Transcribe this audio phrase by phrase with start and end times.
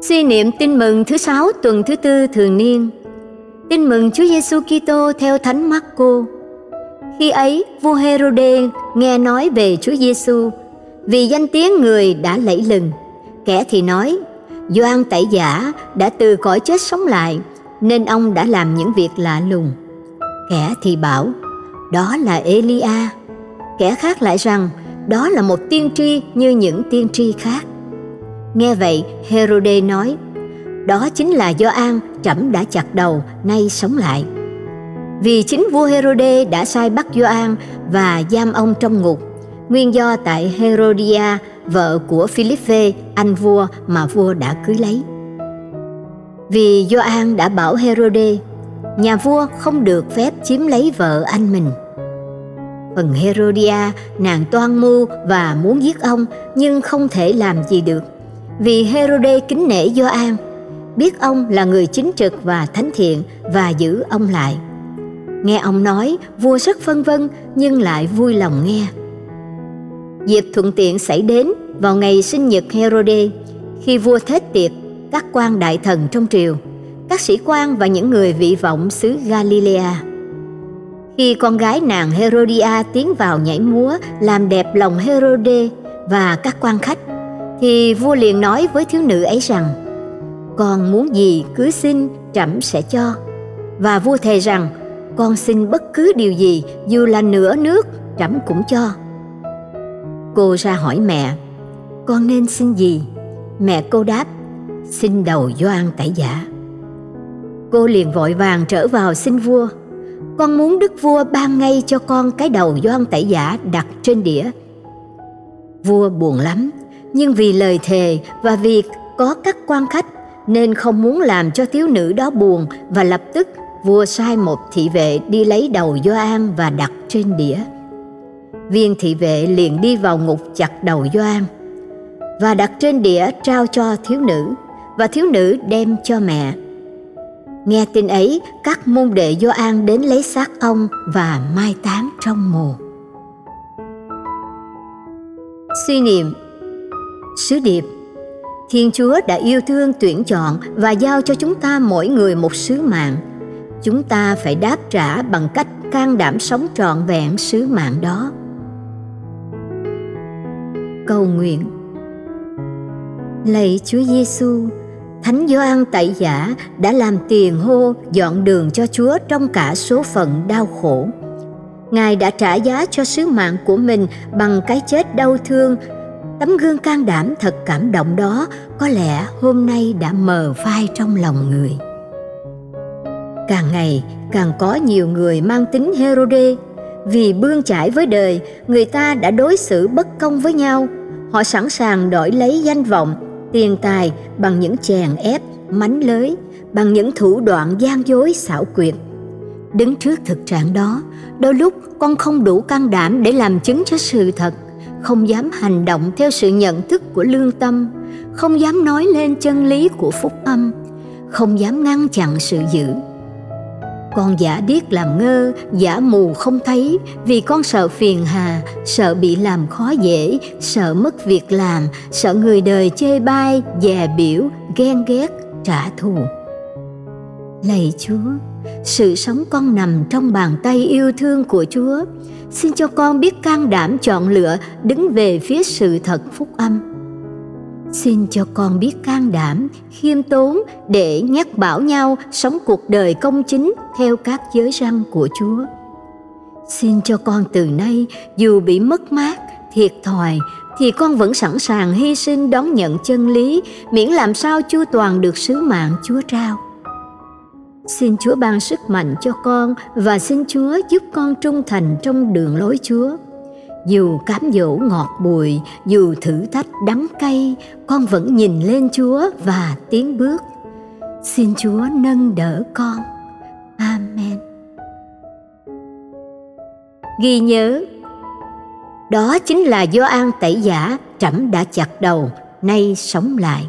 [0.00, 2.90] Suy niệm tin mừng thứ sáu tuần thứ tư thường niên.
[3.70, 6.24] Tin mừng Chúa Giêsu Kitô theo Thánh Marco.
[7.18, 10.50] Khi ấy, vua Herode nghe nói về Chúa Giêsu,
[11.04, 12.90] vì danh tiếng người đã lẫy lừng.
[13.44, 14.18] Kẻ thì nói,
[14.68, 17.38] Gioan Tẩy Giả đã từ cõi chết sống lại,
[17.80, 19.72] nên ông đã làm những việc lạ lùng.
[20.50, 21.28] Kẻ thì bảo,
[21.92, 23.08] đó là Elia.
[23.78, 24.68] Kẻ khác lại rằng,
[25.08, 27.64] đó là một tiên tri như những tiên tri khác.
[28.54, 30.16] Nghe vậy, Herode nói,
[30.86, 34.24] đó chính là do An trẫm đã chặt đầu, nay sống lại.
[35.20, 37.56] Vì chính vua Herode đã sai bắt Gioan
[37.92, 39.18] và giam ông trong ngục,
[39.68, 41.22] nguyên do tại Herodia,
[41.66, 45.02] vợ của Philippe, anh vua mà vua đã cưới lấy.
[46.48, 48.36] Vì Gioan đã bảo Herode,
[48.98, 51.70] nhà vua không được phép chiếm lấy vợ anh mình.
[52.96, 58.02] Phần Herodia, nàng toan mưu và muốn giết ông nhưng không thể làm gì được
[58.58, 60.36] vì Herode kính nể Gioan,
[60.96, 63.22] biết ông là người chính trực và thánh thiện
[63.54, 64.56] và giữ ông lại.
[65.44, 68.86] Nghe ông nói, vua rất phân vân nhưng lại vui lòng nghe.
[70.26, 73.28] Dịp thuận tiện xảy đến vào ngày sinh nhật Herode,
[73.82, 74.70] khi vua thết tiệc
[75.12, 76.56] các quan đại thần trong triều,
[77.08, 80.02] các sĩ quan và những người vị vọng xứ Galilea.
[81.18, 85.68] Khi con gái nàng Herodia tiến vào nhảy múa làm đẹp lòng Herode
[86.10, 86.98] và các quan khách,
[87.60, 89.64] thì vua liền nói với thiếu nữ ấy rằng,
[90.56, 93.14] con muốn gì cứ xin, trẫm sẽ cho.
[93.78, 94.68] Và vua thề rằng,
[95.16, 97.86] con xin bất cứ điều gì, dù là nửa nước,
[98.18, 98.90] trẫm cũng cho.
[100.34, 101.34] Cô ra hỏi mẹ,
[102.06, 103.02] con nên xin gì?
[103.58, 104.26] Mẹ cô đáp,
[104.90, 106.46] xin đầu doan tẩy giả.
[107.72, 109.68] Cô liền vội vàng trở vào xin vua,
[110.38, 114.22] con muốn đức vua ban ngay cho con cái đầu doan tẩy giả đặt trên
[114.22, 114.50] đĩa.
[115.84, 116.70] Vua buồn lắm
[117.12, 118.82] nhưng vì lời thề và việc
[119.16, 120.06] có các quan khách
[120.46, 123.48] nên không muốn làm cho thiếu nữ đó buồn và lập tức
[123.84, 127.58] vua sai một thị vệ đi lấy đầu Doan và đặt trên đĩa.
[128.68, 131.44] Viên thị vệ liền đi vào ngục chặt đầu Doan
[132.40, 134.54] và đặt trên đĩa trao cho thiếu nữ
[134.98, 136.52] và thiếu nữ đem cho mẹ.
[137.66, 142.52] Nghe tin ấy, các môn đệ Doan đến lấy xác ông và mai táng trong
[142.52, 142.74] mồ.
[145.86, 146.32] Suy niệm
[147.38, 147.84] Sứ điệp
[148.70, 152.54] Thiên Chúa đã yêu thương tuyển chọn và giao cho chúng ta mỗi người một
[152.54, 153.16] sứ mạng.
[153.82, 158.30] Chúng ta phải đáp trả bằng cách can đảm sống trọn vẹn sứ mạng đó.
[161.06, 161.64] Cầu nguyện
[163.46, 164.68] Lạy Chúa Giêsu,
[165.22, 170.02] Thánh Gioan Tẩy Giả đã làm tiền hô dọn đường cho Chúa trong cả số
[170.02, 171.08] phận đau khổ.
[171.90, 174.06] Ngài đã trả giá cho sứ mạng của mình
[174.38, 175.76] bằng cái chết đau thương
[176.40, 178.46] Tấm gương can đảm thật cảm động đó
[178.78, 181.70] có lẽ hôm nay đã mờ phai trong lòng người.
[183.48, 186.54] Càng ngày càng có nhiều người mang tính Herode
[187.06, 190.86] vì bươn chải với đời, người ta đã đối xử bất công với nhau.
[191.32, 193.14] Họ sẵn sàng đổi lấy danh vọng,
[193.52, 196.36] tiền tài bằng những chèn ép, mánh lới,
[196.72, 198.94] bằng những thủ đoạn gian dối xảo quyệt.
[199.72, 201.02] Đứng trước thực trạng đó,
[201.38, 204.54] đôi lúc con không đủ can đảm để làm chứng cho sự thật–
[205.02, 207.88] không dám hành động theo sự nhận thức của lương tâm,
[208.32, 210.72] không dám nói lên chân lý của phúc âm,
[211.30, 212.86] không dám ngăn chặn sự dữ.
[214.16, 219.14] Con giả điếc làm ngơ, giả mù không thấy, vì con sợ phiền hà, sợ
[219.14, 224.42] bị làm khó dễ, sợ mất việc làm, sợ người đời chê bai, dè biểu,
[224.76, 225.28] ghen ghét,
[225.64, 226.14] trả thù.
[227.64, 228.14] Lạy chúa
[228.84, 232.04] sự sống con nằm trong bàn tay yêu thương của chúa.
[232.50, 236.80] Xin cho con biết can đảm chọn lựa đứng về phía sự thật phúc âm.
[237.92, 243.14] Xin cho con biết can đảm, khiêm tốn để nhắc bảo nhau sống cuộc đời
[243.14, 245.64] công chính theo các giới răn của chúa.
[246.68, 249.40] Xin cho con từ nay, dù bị mất mát,
[249.72, 250.38] thiệt thòi,
[250.78, 253.62] thì con vẫn sẵn sàng hy sinh đón nhận chân lý,
[253.92, 256.56] miễn làm sao chu toàn được sứ mạng chúa trao.
[257.88, 262.32] Xin Chúa ban sức mạnh cho con và xin Chúa giúp con trung thành trong
[262.32, 263.16] đường lối Chúa.
[263.86, 267.56] Dù cám dỗ ngọt bùi, dù thử thách đắng cay,
[267.86, 270.42] con vẫn nhìn lên Chúa và tiến bước.
[271.22, 272.96] Xin Chúa nâng đỡ con.
[273.76, 274.38] Amen.
[277.22, 277.84] Ghi nhớ,
[279.10, 282.30] đó chính là do an tẩy giả trẫm đã chặt đầu,
[282.62, 283.66] nay sống lại.